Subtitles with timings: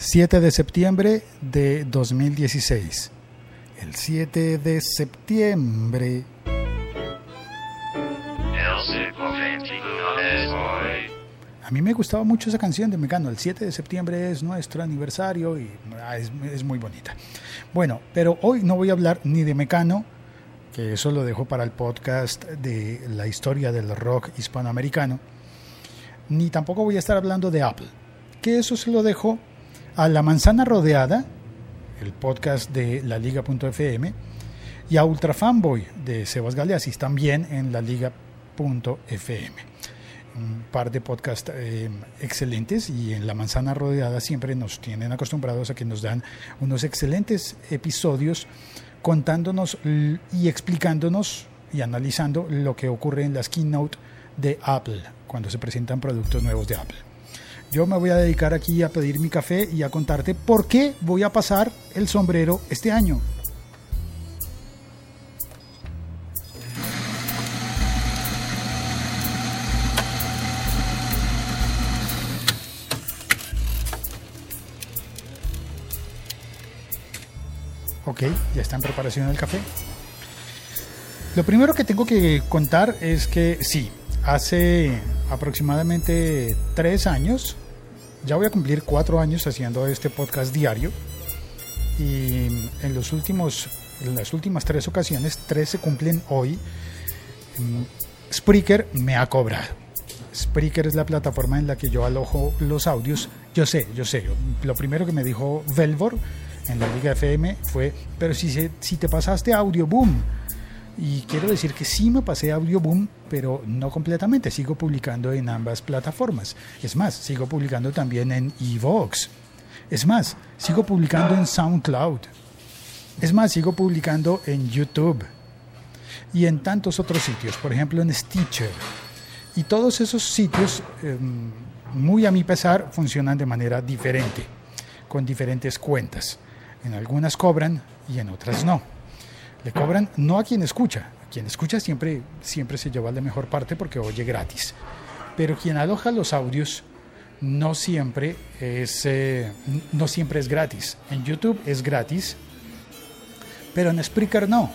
[0.00, 3.10] 7 de septiembre de 2016.
[3.82, 6.24] El 7 de septiembre.
[11.64, 13.28] A mí me gustaba mucho esa canción de Mecano.
[13.28, 15.68] El 7 de septiembre es nuestro aniversario y
[16.00, 17.16] ah, es, es muy bonita.
[17.74, 20.04] Bueno, pero hoy no voy a hablar ni de Mecano,
[20.72, 25.18] que eso lo dejo para el podcast de la historia del rock hispanoamericano,
[26.28, 27.88] ni tampoco voy a estar hablando de Apple,
[28.40, 29.40] que eso se lo dejo
[29.98, 31.24] a La Manzana Rodeada,
[32.00, 34.14] el podcast de la Liga.fm,
[34.88, 38.18] y a Ultra Fanboy de Sebas Galeasis, también en la Liga.fm
[40.36, 41.90] un par de podcasts eh,
[42.20, 46.22] excelentes y en La Manzana Rodeada siempre nos tienen acostumbrados a que nos dan
[46.60, 48.46] unos excelentes episodios
[49.02, 53.98] contándonos y explicándonos y analizando lo que ocurre en las keynote
[54.36, 57.07] de Apple cuando se presentan productos nuevos de Apple.
[57.70, 60.94] Yo me voy a dedicar aquí a pedir mi café y a contarte por qué
[61.02, 63.20] voy a pasar el sombrero este año.
[78.06, 78.22] Ok,
[78.54, 79.58] ya está en preparación el café.
[81.36, 83.90] Lo primero que tengo que contar es que sí,
[84.24, 84.98] hace
[85.30, 87.56] aproximadamente tres años,
[88.26, 90.90] ya voy a cumplir cuatro años haciendo este podcast diario
[91.98, 92.46] y
[92.82, 93.68] en los últimos,
[94.04, 96.58] las últimas tres ocasiones, tres se cumplen hoy.
[98.32, 99.66] Spreaker me ha cobrado.
[100.34, 103.28] Spreaker es la plataforma en la que yo alojo los audios.
[103.54, 104.24] Yo sé, yo sé.
[104.62, 106.16] Lo primero que me dijo Velvor
[106.68, 110.22] en la Liga FM fue, pero si, si te pasaste Audio Boom,
[111.00, 115.48] y quiero decir que sí me pasé Audio Boom, pero no completamente, sigo publicando en
[115.48, 116.56] ambas plataformas.
[116.82, 119.30] Es más, sigo publicando también en Evox.
[119.90, 122.18] Es más, sigo publicando en SoundCloud.
[123.20, 125.24] Es más, sigo publicando en YouTube
[126.34, 128.70] y en tantos otros sitios, por ejemplo en Stitcher.
[129.54, 131.50] Y todos esos sitios, em,
[131.94, 134.44] muy a mi pesar, funcionan de manera diferente,
[135.06, 136.40] con diferentes cuentas.
[136.84, 138.97] En algunas cobran y en otras no.
[139.64, 141.10] Le cobran no a quien escucha.
[141.30, 144.74] Quien escucha siempre, siempre se lleva la mejor parte porque oye gratis.
[145.36, 146.82] Pero quien aloja los audios
[147.40, 149.52] no siempre es, eh,
[149.92, 150.96] no siempre es gratis.
[151.10, 152.36] En YouTube es gratis,
[153.74, 154.70] pero en Spreaker no.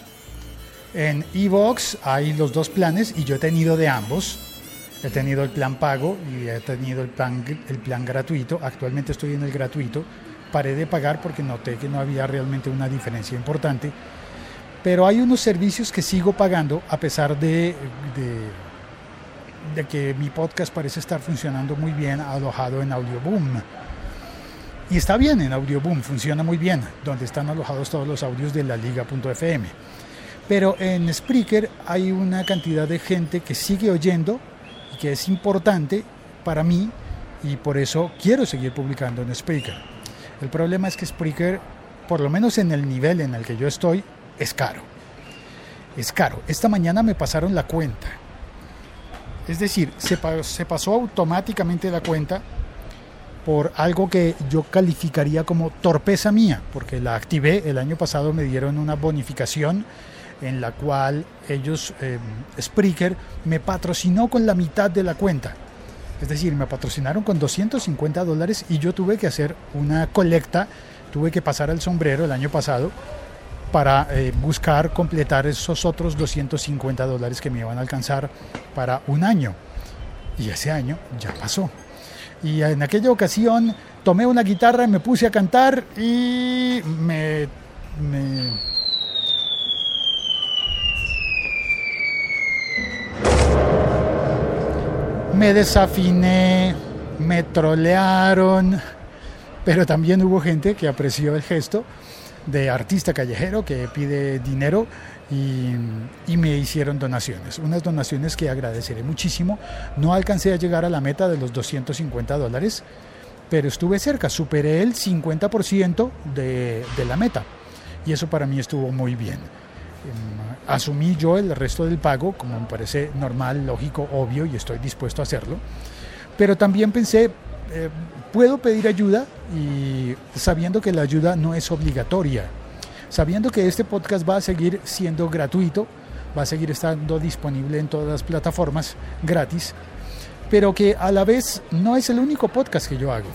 [0.94, 4.40] En Evox hay los dos planes y yo he tenido de ambos.
[5.04, 8.60] He tenido el plan pago y he tenido el plan, el plan gratuito.
[8.62, 10.06] Actualmente estoy en el gratuito
[10.54, 13.92] paré de pagar porque noté que no había realmente una diferencia importante.
[14.84, 17.74] Pero hay unos servicios que sigo pagando a pesar de,
[19.76, 23.62] de, que mi podcast parece estar funcionando muy bien alojado en Audioboom.
[24.90, 28.64] Y está bien en Audioboom, funciona muy bien, donde están alojados todos los audios de
[28.64, 29.68] la liga.fm.
[30.50, 34.42] Pero en Spreaker hay una cantidad de gente que sigue oyendo
[34.94, 36.04] y que es importante
[36.44, 36.92] para mí
[37.44, 39.76] y por eso quiero seguir publicando en Spreaker.
[40.42, 41.62] El problema es que Spreaker,
[42.10, 44.04] por lo menos en el nivel en el que yo estoy,
[44.40, 44.82] es caro.
[45.96, 46.42] Es caro.
[46.48, 48.08] Esta mañana me pasaron la cuenta.
[49.48, 52.42] Es decir, se, pasó automáticamente la cuenta
[53.46, 58.44] por algo que yo calificaría como torpeza mía, porque la activé, el año pasado me
[58.44, 59.86] dieron una bonificación
[60.42, 62.20] en la cual ellos, eh,
[62.60, 65.56] Spreaker, me patrocinó con la mitad de la cuenta.
[66.22, 70.70] Es decir, me patrocinaron con 250 dólares y yo tuve que hacer una colecta,
[71.12, 72.92] tuve que pasar el sombrero el año pasado
[73.74, 78.30] para eh, buscar completar esos otros 250 dólares que me iban a alcanzar
[78.76, 79.56] para un año.
[80.38, 81.72] Y ese año ya pasó.
[82.44, 87.48] Y en aquella ocasión tomé una guitarra, me puse a cantar y me,
[88.00, 88.52] me
[95.34, 96.76] me desafiné,
[97.18, 98.80] me trolearon,
[99.66, 101.84] pero también hubo gente que apreció el gesto
[102.46, 104.88] de artista callejero que pide dinero
[105.32, 109.58] y, me hicieron donaciones, unas donaciones que agradeceré muchísimo.
[109.98, 112.84] No alcancé a llegar a la meta de los 250 dólares,
[113.50, 117.44] pero estuve cerca, superé el 50% de, de la meta
[118.06, 119.36] y eso para mí estuvo muy bien.
[119.36, 124.80] Em, asumí yo el resto del pago, como me parece normal, lógico, obvio, y estoy
[124.80, 125.58] dispuesto a hacerlo.
[126.38, 127.32] Pero también pensé,
[127.72, 127.90] eh,
[128.34, 129.26] puedo pedir ayuda
[129.56, 132.46] y sabiendo que la ayuda no es obligatoria,
[133.08, 135.86] sabiendo que este podcast va a seguir siendo gratuito,
[136.36, 139.76] va a seguir estando disponible en todas las plataformas gratis,
[140.50, 143.30] pero que a la vez no es el único podcast que yo hago.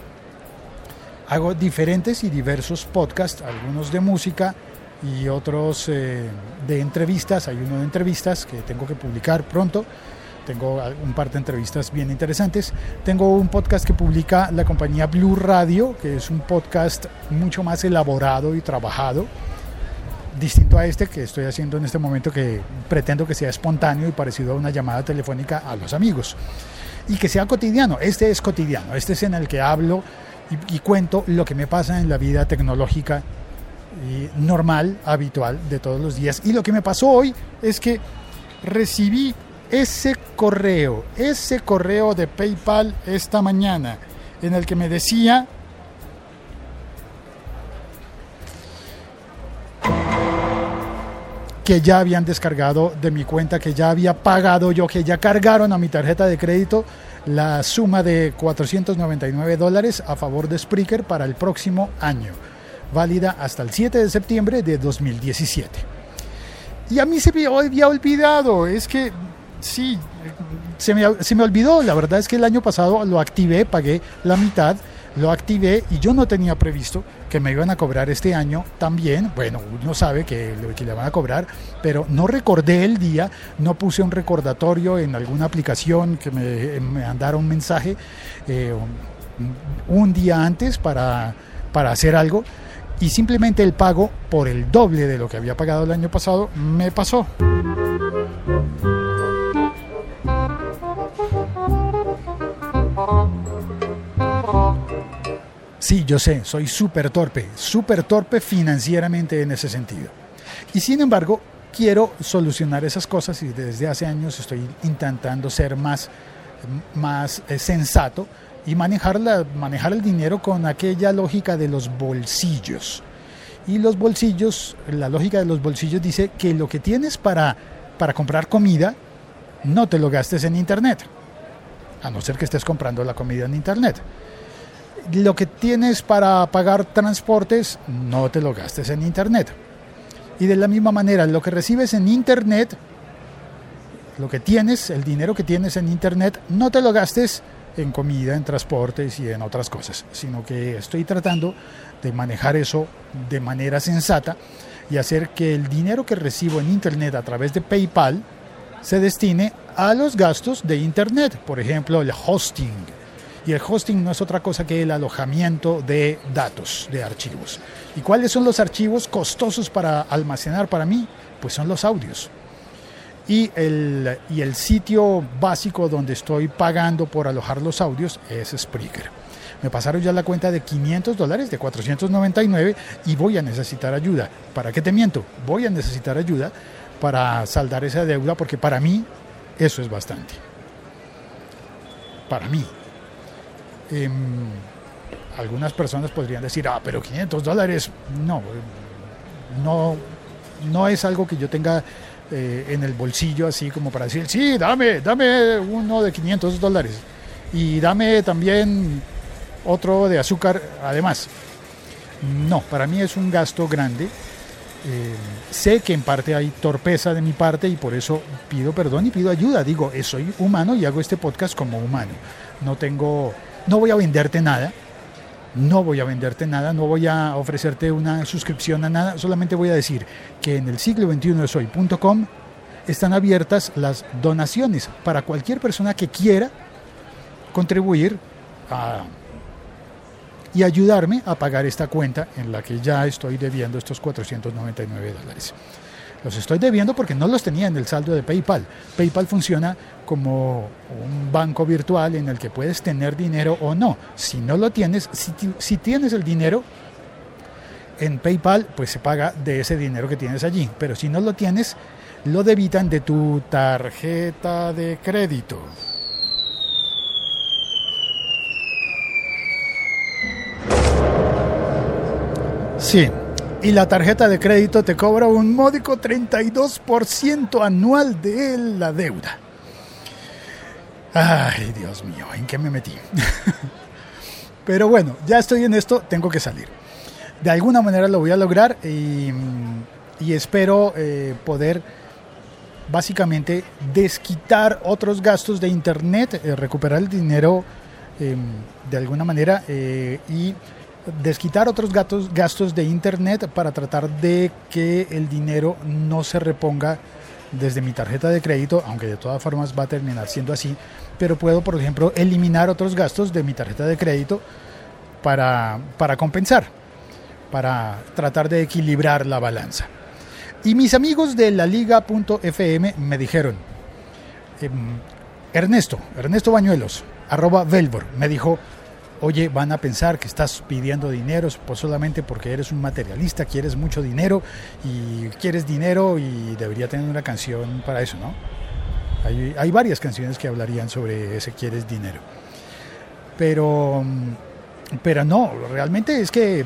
[1.29, 4.55] hago diferentes y diversos podcasts, algunos de música
[5.03, 6.29] y otros eh,
[6.67, 7.47] de entrevistas.
[7.47, 9.85] Hay uno de entrevistas que tengo que publicar pronto.
[10.49, 12.73] Tengo un par de entrevistas bien interesantes.
[13.05, 17.85] Tengo un podcast que publica la compañía Blue Radio, que es un podcast mucho más
[17.85, 19.27] elaborado y trabajado
[20.41, 24.13] distinto a este que estoy haciendo en este momento que pretendo que sea espontáneo y
[24.13, 26.35] parecido a una llamada telefónica a los amigos
[27.09, 27.99] y que sea cotidiano.
[28.01, 30.03] Este es cotidiano, este es en el que hablo
[30.71, 33.23] y, cuento lo que me pasa en la vida tecnológica
[34.39, 36.41] normal, habitual de todos los días.
[36.47, 38.01] Y lo que me pasó hoy es que
[38.63, 39.35] recibí
[39.71, 43.99] ese correo, ese correo de PayPal esta mañana
[44.43, 45.47] en el que me decía
[51.65, 55.71] que ya habían descargado de mi cuenta, que ya había pagado yo, que ya cargaron
[55.71, 56.85] a mi tarjeta de crédito
[57.27, 62.33] la suma de 499 dólares a favor de Spreaker para el próximo año,
[62.95, 65.69] válida hasta el 7 de septiembre de 2017.
[66.89, 69.13] Y a mí se me había olvidado, es que
[69.61, 69.99] sí,
[70.77, 74.01] se me, se me olvidó, la verdad es que el año pasado lo activé, pagué
[74.25, 74.77] la mitad
[75.19, 79.33] lo activé y yo no tenía previsto que me iban a cobrar este año también.
[79.35, 81.47] Bueno, uno sabe que, que le van a cobrar,
[81.83, 87.03] pero no recordé el día, no puse un recordatorio en alguna aplicación que me, me
[87.03, 87.97] mandara un mensaje
[88.47, 88.73] eh,
[89.89, 91.35] un día antes para,
[91.73, 92.45] para hacer algo
[93.01, 96.49] y simplemente el pago por el doble de lo que había pagado el año pasado
[96.55, 97.27] me pasó.
[105.89, 110.11] Sí, yo sé, soy súper torpe, súper torpe financieramente en ese sentido.
[110.75, 111.41] Y sin embargo,
[111.75, 116.11] quiero solucionar esas cosas y desde hace años estoy intentando ser más,
[116.95, 118.27] más eh, sensato
[118.67, 119.19] y manejar,
[119.57, 123.03] manejar el dinero con aquella lógica de los bolsillos.
[123.67, 127.57] Y los bolsillos, la lógica de los bolsillos dice que lo que tienes para,
[127.97, 128.95] para comprar comida,
[129.65, 130.99] no te lo gastes en Internet.
[132.03, 134.03] A no ser que estés comprando la comida en Internet
[135.13, 139.49] lo que tienes para pagar transportes, no te lo gastes en Internet.
[140.41, 142.77] Y de la misma manera, lo que recibes en Internet,
[144.19, 147.43] lo que tienes, el dinero que tienes en Internet, no te lo gastes
[147.77, 151.55] en comida, en transportes y en otras cosas, sino que estoy tratando
[152.03, 152.87] de manejar eso
[153.29, 154.37] de manera sensata
[154.91, 158.23] y hacer que el dinero que recibo en Internet a través de PayPal
[158.81, 162.98] se destine a los gastos de Internet, por ejemplo, el hosting
[163.49, 167.59] y el hosting no es otra cosa que el alojamiento de datos, de archivos.
[167.97, 171.09] ¿Y cuáles son los archivos costosos para almacenar para mí?
[171.41, 172.29] Pues son los audios.
[173.27, 179.09] Y el, y el sitio básico donde estoy pagando por alojar los audios es Spreaker.
[179.63, 184.29] Me pasaron ya la cuenta de 500 dólares, de 499, y voy a necesitar ayuda.
[184.53, 185.25] ¿Para qué te miento?
[185.47, 186.53] Voy a necesitar ayuda
[187.01, 189.07] para saldar esa deuda porque para mí
[189.59, 190.35] eso es bastante.
[192.29, 192.63] Para mí,
[193.91, 194.51] Em,
[195.39, 197.91] algunas personas podrían decir, ah, pero 500 dólares,
[198.27, 198.43] no,
[199.63, 199.97] no,
[200.71, 201.83] no es algo que yo tenga
[202.31, 206.99] eh, en el bolsillo así como para decir, sí, dame, dame uno de 500 dólares
[207.53, 209.01] y dame también
[209.65, 211.29] otro de azúcar además.
[212.49, 214.05] No, para mí es un gasto grande.
[214.05, 215.15] Eh,
[215.51, 219.11] sé que en parte hay torpeza de mi parte y por eso pido perdón y
[219.11, 219.63] pido ayuda.
[219.63, 222.13] Digo, eh, soy humano y hago este podcast como humano.
[222.61, 223.33] No tengo
[223.69, 224.73] no voy a venderte nada,
[225.55, 229.69] no voy a venderte nada, no voy a ofrecerte una suscripción a nada, solamente voy
[229.69, 230.07] a decir
[230.41, 232.27] que en el siglo 21 de soy.com
[232.87, 236.51] están abiertas las donaciones para cualquier persona que quiera
[237.53, 238.19] contribuir
[240.55, 245.55] y ayudarme a pagar esta cuenta en la que ya estoy debiendo estos 499 dólares.
[246.25, 248.67] Los estoy debiendo porque no los tenía en el saldo de PayPal.
[248.97, 250.69] PayPal funciona como
[251.05, 253.97] un banco virtual en el que puedes tener dinero o no.
[254.17, 256.65] Si no lo tienes, si, tienes el dinero
[258.01, 260.69] en PayPal, pues se paga de ese dinero que tienes allí.
[260.79, 261.77] Pero si no lo tienes,
[262.25, 265.61] lo debitan de tu tarjeta de crédito.
[272.79, 273.09] Sí,
[273.63, 279.39] y la tarjeta de crédito te cobra un módico 32% anual de la deuda.
[281.13, 282.93] Ay, Dios mío, ¿en qué me metí?
[284.67, 286.69] Pero bueno, ya estoy en esto, tengo que salir.
[287.43, 289.33] De alguna manera lo voy a lograr y,
[290.33, 291.83] espero eh, poder
[292.91, 297.65] básicamente desquitar otros gastos de internet, eh, recuperar el dinero
[298.19, 298.39] em,
[298.91, 300.55] de alguna manera eh, y
[301.23, 306.99] desquitar otros gastos, de internet para tratar de que el dinero no se reponga
[307.53, 310.77] desde mi tarjeta de crédito, aunque de todas formas va a terminar siendo así,
[311.19, 314.41] pero puedo, por ejemplo, eliminar otros gastos de mi tarjeta de crédito
[315.23, 316.67] para, para compensar,
[317.51, 319.87] para tratar de equilibrar la balanza.
[320.65, 323.57] Y mis amigos de la liga.fm me dijeron,
[324.61, 324.99] em,
[325.53, 328.59] Ernesto, Ernesto Bañuelos, arroba Velvor, me dijo,
[329.21, 334.03] oye, van a pensar que estás pidiendo dinero solamente porque eres un materialista, quieres mucho
[334.03, 334.43] dinero
[334.85, 338.35] y quieres dinero y debería tener una canción para eso, ¿no?
[339.25, 342.21] Hay, varias canciones que hablarían sobre ese quieres dinero.
[343.37, 344.03] Pero,
[345.03, 346.65] pero no, realmente es que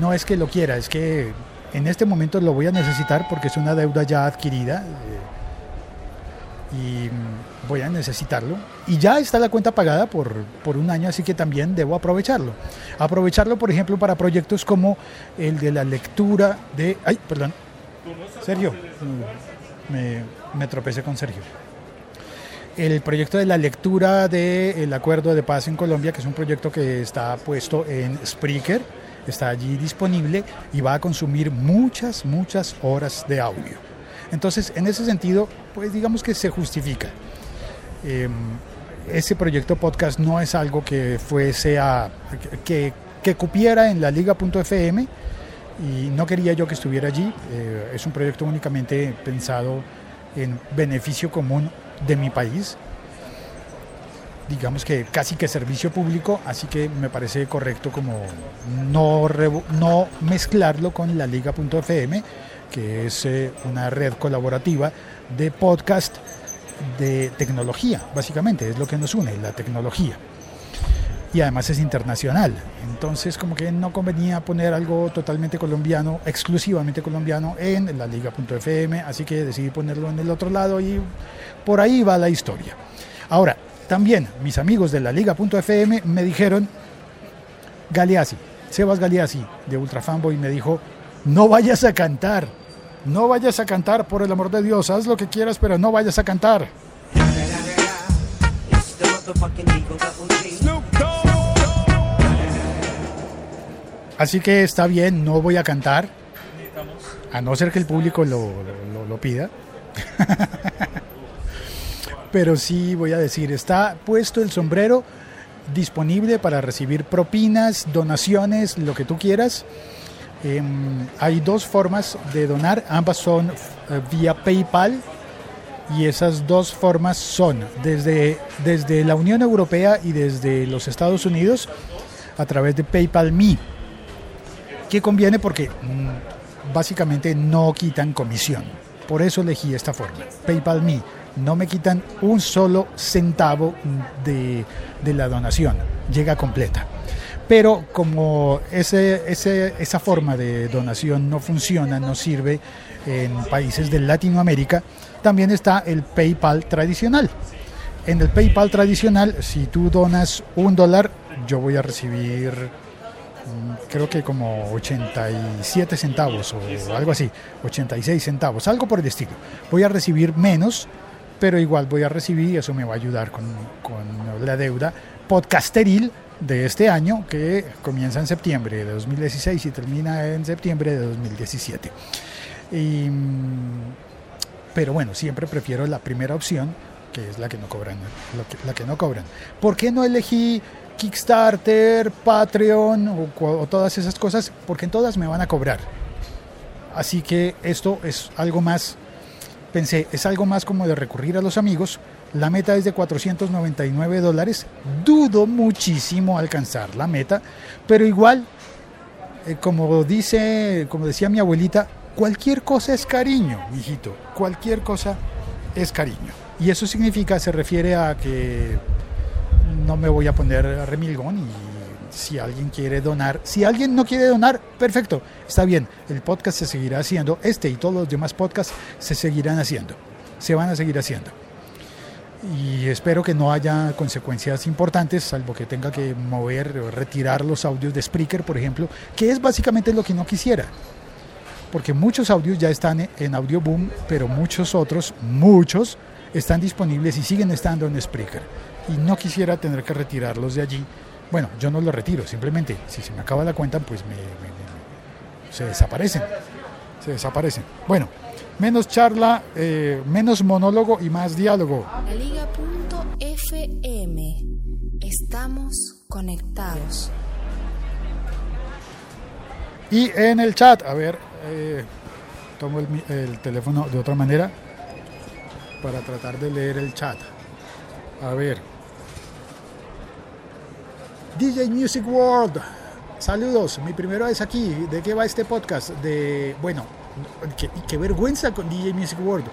[0.00, 1.32] no es que lo quiera, es que
[1.72, 5.18] en este momento lo voy a necesitar porque es una deuda ya adquirida eh,
[6.72, 7.10] y
[7.68, 8.56] voy a necesitarlo.
[8.86, 12.52] Y ya está la cuenta pagada por, por un año, así que también debo aprovecharlo.
[12.98, 14.96] Aprovecharlo, por ejemplo, para proyectos como
[15.38, 16.96] el de la lectura de...
[17.04, 17.52] Ay, perdón.
[18.42, 18.74] Sergio,
[19.88, 21.42] me, tropecé con Sergio
[22.76, 26.72] el proyecto de la lectura del acuerdo de paz en Colombia, que es un proyecto
[26.72, 28.82] que está puesto en Spreaker,
[29.28, 30.42] está allí disponible
[30.72, 33.76] y va a consumir muchas, muchas horas de audio.
[34.32, 37.08] Entonces, en ese sentido, pues digamos que se justifica.
[38.04, 38.28] Eh,
[39.12, 42.10] ese proyecto podcast no es algo que fuese a
[42.64, 45.06] que, que cupiera en la liga.fm
[45.82, 47.32] y no quería yo que estuviera allí.
[47.52, 49.82] Eh, es un proyecto únicamente pensado
[50.36, 51.70] en beneficio común
[52.06, 52.76] de mi país
[54.48, 58.20] digamos que casi que servicio público, así que me parece correcto como
[58.90, 59.28] no,
[59.78, 62.22] no mezclarlo con la liga.fm,
[62.70, 64.92] que es eh, una red colaborativa
[65.36, 66.16] de podcast
[66.98, 70.16] de tecnología, básicamente, es lo que nos une, la tecnología.
[71.32, 72.54] Y además es internacional,
[72.88, 79.24] entonces como que no convenía poner algo totalmente colombiano, exclusivamente colombiano en la liga.fm, así
[79.24, 81.00] que decidí ponerlo en el otro lado y
[81.64, 82.76] por ahí va la historia.
[83.28, 83.56] Ahora,
[83.88, 86.68] también mis amigos de la liga.fm me dijeron,
[87.90, 88.36] Galeazzi,
[88.70, 90.80] Sebas Galeazzi de Ultrafanboy me dijo,
[91.24, 92.48] no vayas a cantar,
[93.04, 95.92] no vayas a cantar por el amor de Dios, haz lo que quieras, pero no
[95.92, 96.68] vayas a cantar.
[104.16, 106.08] Así que está bien, no voy a cantar,
[107.32, 108.52] a no ser que el público lo,
[109.08, 109.50] lo, pida.
[112.32, 115.04] pero sí voy a decir, está puesto el sombrero
[115.74, 119.64] disponible para recibir propinas, donaciones, lo que tú quieras.
[120.44, 125.00] Em, hay dos formas de donar, ambas son eh, vía PayPal
[125.96, 131.68] y esas dos formas son desde, desde la Unión Europea y desde los Estados Unidos
[132.36, 133.56] a través de PayPal Me,
[134.90, 138.64] que conviene porque mm, básicamente no quitan comisión.
[139.08, 141.00] Por eso elegí esta forma, PayPal Me.
[141.36, 143.74] No me quitan un solo centavo
[144.24, 144.64] de,
[145.04, 145.76] la donación,
[146.12, 146.86] llega completa.
[147.46, 152.58] Pero como ese, esa forma de donación no funciona, no sirve
[153.06, 154.82] en países de Latinoamérica,
[155.22, 157.28] también está el PayPal tradicional.
[158.06, 161.10] En el PayPal tradicional, si tú donas un dólar,
[161.46, 167.30] yo voy a recibir mm, creo que como 87 centavos o algo así,
[167.62, 169.32] 86 centavos, algo por el estilo.
[169.70, 170.88] Voy a recibir menos
[171.44, 173.44] pero igual voy a recibir y eso me va a ayudar con,
[174.44, 174.92] la deuda
[175.28, 176.10] podcasteril
[176.40, 181.90] de este año que comienza en septiembre de 2016 y termina en septiembre de 2017.
[184.74, 186.74] pero bueno, siempre prefiero la primera opción,
[187.12, 187.96] que es la que no cobran,
[188.66, 189.24] la que, no cobran.
[189.60, 190.60] ¿Por qué no elegí
[190.96, 194.50] Kickstarter, Patreon o, o todas esas cosas?
[194.66, 195.78] Porque en todas me van a cobrar.
[196.94, 198.96] Así que esto es algo más
[199.74, 201.98] pensé, es algo más como de recurrir a los amigos.
[202.34, 204.66] La meta es de 499 dólares.
[205.04, 207.40] Dudo muchísimo alcanzar la meta,
[207.86, 208.44] pero igual,
[209.46, 211.86] eh, como dice, como decía mi abuelita,
[212.16, 214.16] cualquier cosa es cariño, hijito.
[214.34, 215.16] Cualquier cosa
[215.76, 216.32] es cariño.
[216.58, 218.78] Y eso significa, se refiere a que
[219.86, 221.46] no me voy a poner remilgón y
[222.10, 223.40] si alguien quiere donar.
[223.44, 225.86] Si alguien no quiere donar, perfecto, está bien.
[226.08, 227.38] El podcast se seguirá haciendo.
[227.44, 229.94] Este y todos los demás podcasts se seguirán haciendo.
[230.40, 231.43] Se van a seguir haciendo.
[232.52, 237.64] Y espero que no haya consecuencias importantes, salvo que tenga que mover o retirar los
[237.64, 240.66] audios de Spreaker, por ejemplo, que es básicamente lo que no quisiera.
[241.72, 245.96] Porque muchos audios ya están en Audio Boom, pero muchos otros, muchos,
[246.34, 248.42] están disponibles y siguen estando en Spreaker.
[248.88, 250.84] Y no quisiera tener que retirarlos de allí
[251.30, 254.14] Bueno, yo no lo retiro, simplemente si se me acaba la cuenta, pues me-
[255.50, 256.22] se desaparecen.
[257.02, 257.64] Se desaparecen.
[257.88, 258.08] Bueno,
[258.58, 261.86] menos charla, eh, menos monólogo y más diálogo.
[262.06, 262.54] La Liga.fm.
[265.00, 267.10] Estamos conectados.
[269.90, 271.84] Y en el chat, a ver, eh,
[272.58, 274.50] tomo el, el teléfono de otra manera
[275.82, 277.18] para tratar de leer el chat.
[278.22, 278.58] A ver.
[281.38, 282.60] DJ Music World.
[283.18, 284.70] Saludos, mi primera vez aquí.
[284.90, 285.90] ¿De qué va este podcast?
[286.00, 286.84] De, bueno,
[287.86, 289.46] qué, vergüenza con DJ Music World.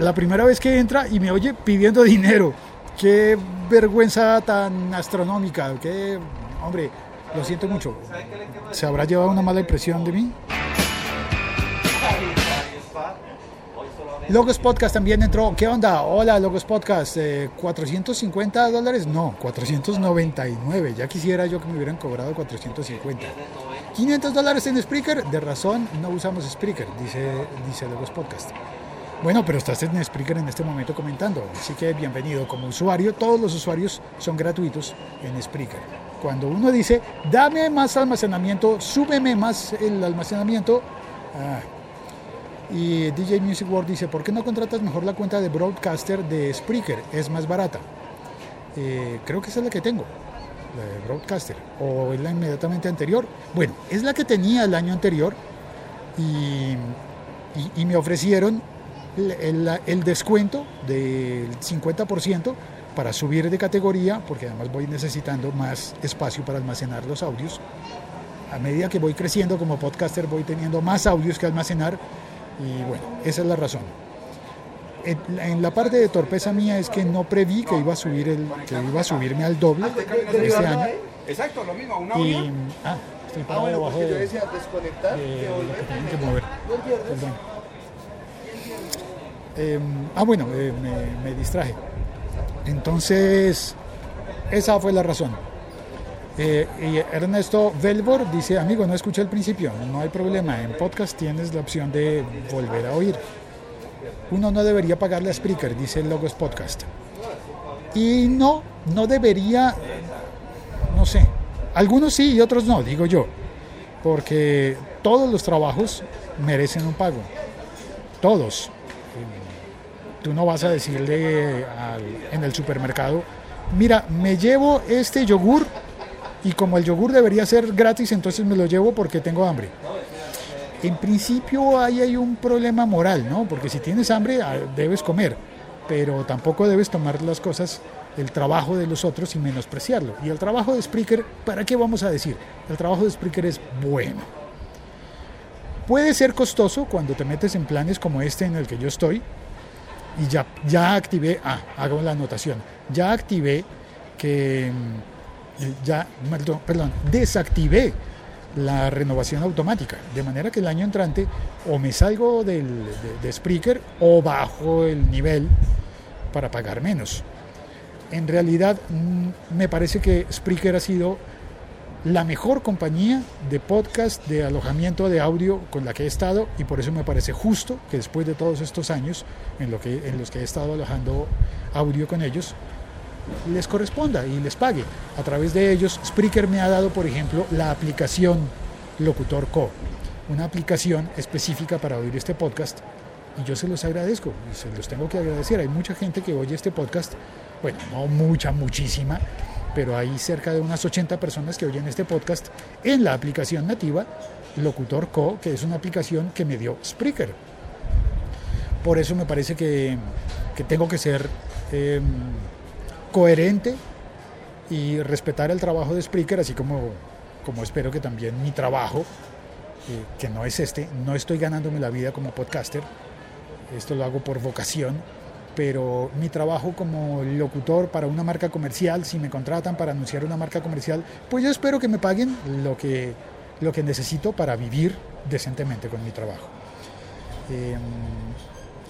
[0.00, 2.52] La primera vez que entra y me oye pidiendo dinero.
[2.98, 3.38] Qué
[3.70, 5.74] vergüenza tan astronómica.
[5.80, 6.18] Qué,
[6.62, 6.90] hombre,
[7.34, 7.96] lo siento mucho.
[8.72, 10.32] ¿Se habrá llevado una mala impresión de mí?
[14.28, 15.54] Logos Podcast también entró.
[15.56, 16.02] ¿Qué onda?
[16.02, 17.16] Hola, Logos Podcast.
[17.16, 19.06] Eh, ¿450 dólares?
[19.06, 20.94] No, 499.
[20.94, 23.26] Ya quisiera yo que me hubieran cobrado 450.
[23.94, 25.24] 500 dólares en Spreaker.
[25.24, 27.32] De razón, no usamos Spreaker, dice,
[27.66, 28.50] dice Logos Podcast.
[29.22, 33.14] Bueno, pero estás en Spreaker en este momento comentando, así que bienvenido como usuario.
[33.14, 35.80] Todos los usuarios son gratuitos en Spreaker.
[36.22, 40.82] Cuando uno dice, dame más almacenamiento, súbeme más el almacenamiento,
[41.34, 41.60] ah,
[42.70, 46.52] y DJ Music World dice, ¿por qué no contratas mejor la cuenta de Broadcaster de
[46.52, 47.02] Spreaker?
[47.12, 47.78] Es más barata.
[48.76, 50.04] Eh, creo que esa es la que tengo,
[51.06, 51.56] Broadcaster.
[51.80, 53.26] O es la inmediatamente anterior.
[53.54, 55.34] Bueno, es la que tenía el año anterior
[56.16, 56.76] y,
[57.76, 58.60] y- me ofrecieron
[59.16, 62.54] el- el descuento del 50%
[62.94, 67.60] para subir de categoría, porque además voy necesitando más espacio para almacenar los audios.
[68.52, 71.98] A medida que voy creciendo como podcaster voy teniendo más audios que almacenar
[72.60, 73.82] y bueno, esa es la razón.
[75.04, 78.28] En, en la parte de torpeza mía es que no preví que iba a subir
[78.28, 80.86] el que iba a subirme al doble este año
[81.26, 82.50] Exacto, lo mismo, una y
[82.84, 85.86] ah, estoy Ah, bueno, debajo yo de, decía desconectar de lo que volver.
[85.86, 86.42] tienen que mover.
[86.68, 87.06] No pierdes.
[87.08, 87.32] Perdón.
[89.56, 89.78] Eh,
[90.16, 91.74] ah, bueno, eh, me, me distraje.
[92.64, 93.74] Entonces,
[94.50, 95.36] esa fue la razón.
[96.38, 101.18] Eh, y Ernesto Velbor dice, amigo, no escuché el principio, no hay problema, en podcast
[101.18, 103.16] tienes la opción de volver a oír.
[104.30, 106.82] Uno no debería pagarle a Spreaker, dice el Logos Podcast.
[107.94, 108.62] Y no,
[108.94, 109.74] no debería,
[110.96, 111.26] no sé,
[111.74, 113.26] algunos sí y otros no, digo yo,
[114.02, 116.02] porque todos los trabajos
[116.44, 117.18] merecen un pago,
[118.20, 118.70] todos.
[120.22, 121.64] Tú no vas a decirle
[122.32, 123.22] en el supermercado,
[123.76, 125.66] mira, me llevo este yogur
[126.44, 129.70] y como el yogur debería ser gratis, entonces me lo llevo porque tengo hambre.
[130.82, 133.46] En principio ahí hay un problema moral, ¿no?
[133.48, 135.36] Porque si tienes hambre ah, debes comer,
[135.88, 137.80] pero tampoco debes tomar las cosas,
[138.16, 140.14] el trabajo de los otros y menospreciarlo.
[140.22, 142.36] Y el trabajo de Spreaker, ¿para qué vamos a decir?
[142.68, 144.20] El trabajo de Spreaker es bueno.
[145.86, 149.22] Puede ser costoso cuando te metes en planes como este en el que yo estoy,
[150.20, 152.58] y ya, ya activé, ah, hago la anotación,
[152.92, 153.64] ya activé
[154.16, 157.92] que, mm, ya, perdón, perdón, desactivé
[158.58, 161.26] la renovación automática, de manera que el año entrante
[161.70, 165.48] o me salgo del, de, de Spreaker o bajo el nivel
[166.32, 167.22] para pagar menos.
[168.10, 171.18] En realidad mm, me parece que Spreaker ha sido
[172.04, 176.64] la mejor compañía de podcast, de alojamiento de audio con la que he estado y
[176.64, 179.24] por eso me parece justo que después de todos estos años
[179.58, 181.26] en, lo que, en los que he estado alojando
[181.74, 182.54] audio con ellos,
[183.52, 184.84] les corresponda y les pague.
[185.18, 188.38] A través de ellos, Spreaker me ha dado, por ejemplo, la aplicación
[188.98, 189.70] Locutor Co,
[190.28, 192.80] una aplicación específica para oír este podcast
[193.40, 195.60] y yo se los agradezco y se los tengo que agradecer.
[195.60, 197.14] Hay mucha gente que oye este podcast,
[197.62, 199.20] bueno, no mucha, muchísima,
[199.74, 202.48] pero hay cerca de unas 80 personas que oyen este podcast
[202.84, 204.06] en la aplicación nativa
[204.56, 207.32] Locutor Co, que es una aplicación que me dio Spreaker.
[208.82, 209.96] Por eso me parece que,
[210.56, 211.28] que tengo que ser
[211.72, 212.00] eh,
[213.12, 213.74] coherente
[214.70, 216.90] y respetar el trabajo de Spreaker, así como,
[217.44, 221.90] como espero que también mi trabajo, eh, que no es este, no estoy ganándome la
[221.90, 222.82] vida como podcaster,
[223.76, 224.96] esto lo hago por vocación,
[225.54, 230.36] pero mi trabajo como locutor para una marca comercial, si me contratan para anunciar una
[230.36, 233.12] marca comercial, pues yo espero que me paguen lo que,
[233.60, 234.94] lo que necesito para vivir
[235.28, 236.48] decentemente con mi trabajo.
[237.50, 237.76] Eh,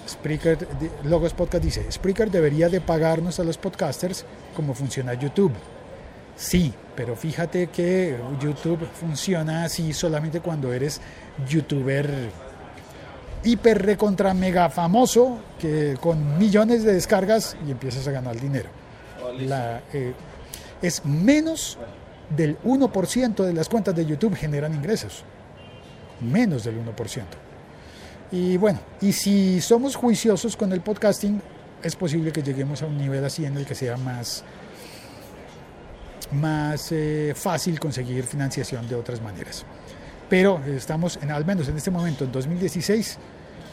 [0.09, 0.67] Spreaker,
[1.03, 5.53] Logos Podcast dice, Spreaker debería de pagarnos a los podcasters como funciona YouTube.
[6.35, 11.01] Sí, pero fíjate que YouTube funciona así solamente cuando eres
[11.47, 12.29] youtuber
[13.43, 18.69] hiper recontra mega famoso que con millones de descargas y empiezas a ganar dinero.
[19.39, 20.13] La, eh,
[20.81, 21.77] es menos
[22.35, 25.23] del 1% de las cuentas de YouTube generan ingresos.
[26.21, 27.48] Menos del 1%.
[28.31, 31.41] Y bueno, y si somos juiciosos con el podcasting,
[31.81, 34.43] es posible que lleguemos a un nivel así en el que sea más,
[36.33, 39.65] más eh, fácil conseguir financiación de otras maneras.
[40.29, 43.17] Pero estamos, en, al menos en este momento, en 2016,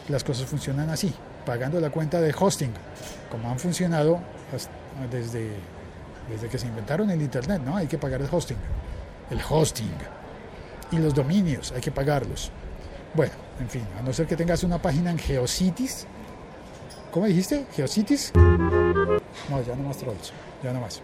[0.09, 1.13] las cosas funcionan así,
[1.45, 2.71] pagando la cuenta de hosting,
[3.29, 4.19] como han funcionado
[5.11, 5.51] desde,
[6.31, 7.77] desde que se inventaron el Internet, ¿no?
[7.77, 8.57] Hay que pagar el hosting,
[9.29, 9.93] el hosting.
[10.89, 12.51] Y los dominios, hay que pagarlos.
[13.13, 16.05] Bueno, en fin, a no ser que tengas una página en Geocities.
[17.11, 17.65] ¿Cómo dijiste?
[17.75, 18.31] ¿Geocities?
[18.35, 21.01] No, ya no más trolls, ya no más.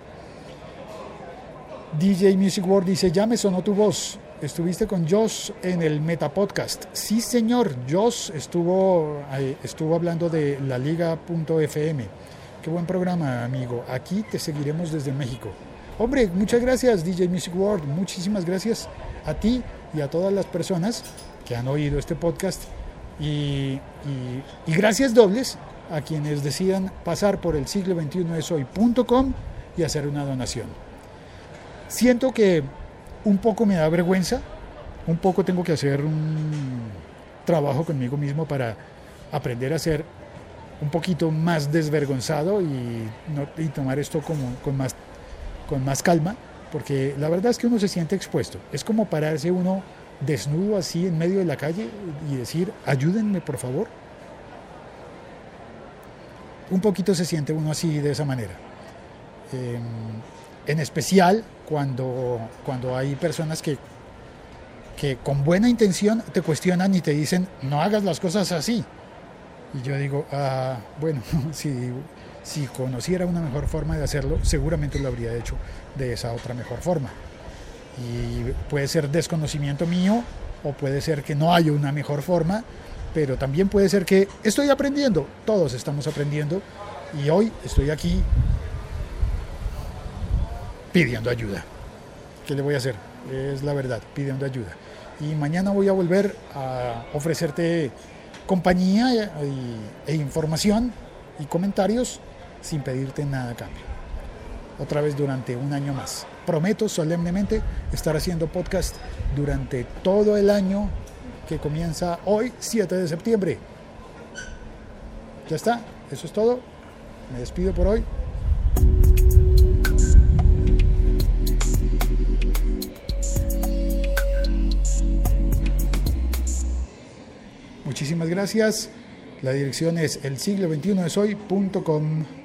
[2.00, 4.20] DJ Music World dice, ya me sonó tu voz.
[4.42, 6.86] Estuviste con Josh en el Meta Podcast.
[6.92, 9.24] Sí, señor, Josh estuvo,
[9.64, 12.06] estuvo hablando de la liga.fm.
[12.62, 13.86] Qué buen programa, amigo.
[13.88, 15.50] Aquí te seguiremos desde México.
[15.98, 17.86] Hombre, muchas gracias, DJ Music World.
[17.86, 18.90] Muchísimas gracias
[19.26, 19.64] a ti
[19.94, 21.04] y a todas las personas
[21.46, 22.64] que han oído este podcast.
[23.20, 23.80] Y,
[24.68, 25.58] gracias dobles
[25.92, 29.34] a quienes decidan pasar por el siglo 21 es hoy.com
[29.78, 30.68] y hacer una donación.
[31.88, 32.64] Siento que
[33.24, 34.42] un poco me da vergüenza,
[35.06, 36.82] un poco tengo que hacer un
[37.46, 38.76] trabajo conmigo mismo para
[39.32, 40.04] aprender a ser
[40.82, 43.08] un poquito más desvergonzado y,
[43.58, 44.96] y tomar esto como, con, más,
[45.70, 46.36] con más calma,
[46.72, 48.58] porque la verdad es que uno se siente expuesto.
[48.72, 49.84] Es como pararse uno
[50.26, 51.90] desnudo así en medio de la calle
[52.32, 53.88] y decir, ayúdenme por favor.
[56.72, 58.54] Un poquito se siente uno así de esa manera.
[59.52, 59.82] Em,
[60.66, 63.78] en especial cuando, cuando hay personas que,
[65.00, 68.84] que con buena intención te cuestionan y te dicen, no hagas las cosas así.
[69.74, 71.92] Y yo digo, ah, bueno, si,
[72.44, 75.56] si conociera una mejor forma de hacerlo, seguramente lo habría hecho
[75.96, 77.10] de esa otra mejor forma.
[77.98, 80.24] Y puede ser desconocimiento mío
[80.64, 82.64] o puede ser que no haya una mejor forma,
[83.14, 86.62] pero también puede ser que estoy aprendiendo, todos estamos aprendiendo
[87.24, 88.22] y hoy estoy aquí
[90.92, 91.64] pidiendo ayuda.
[92.48, 92.96] ¿Qué le voy a hacer?
[93.32, 94.74] Es la verdad, pidiendo ayuda.
[95.20, 97.92] Y mañana voy a volver a ofrecerte
[98.46, 99.32] compañía
[100.08, 100.92] e información
[101.40, 102.20] y comentarios
[102.62, 103.93] sin pedirte nada a cambio.
[104.80, 108.96] Otra vez durante un año más prometo solemnemente estar haciendo podcast
[109.36, 110.90] durante todo el año
[111.48, 113.58] que comienza hoy, 7 de septiembre.
[115.50, 115.82] Ya está,
[116.12, 116.60] eso es todo.
[117.32, 118.04] Me despido por hoy.
[127.86, 128.90] Muchísimas gracias.
[129.42, 132.43] La dirección es el siglo 21 es hoy.com.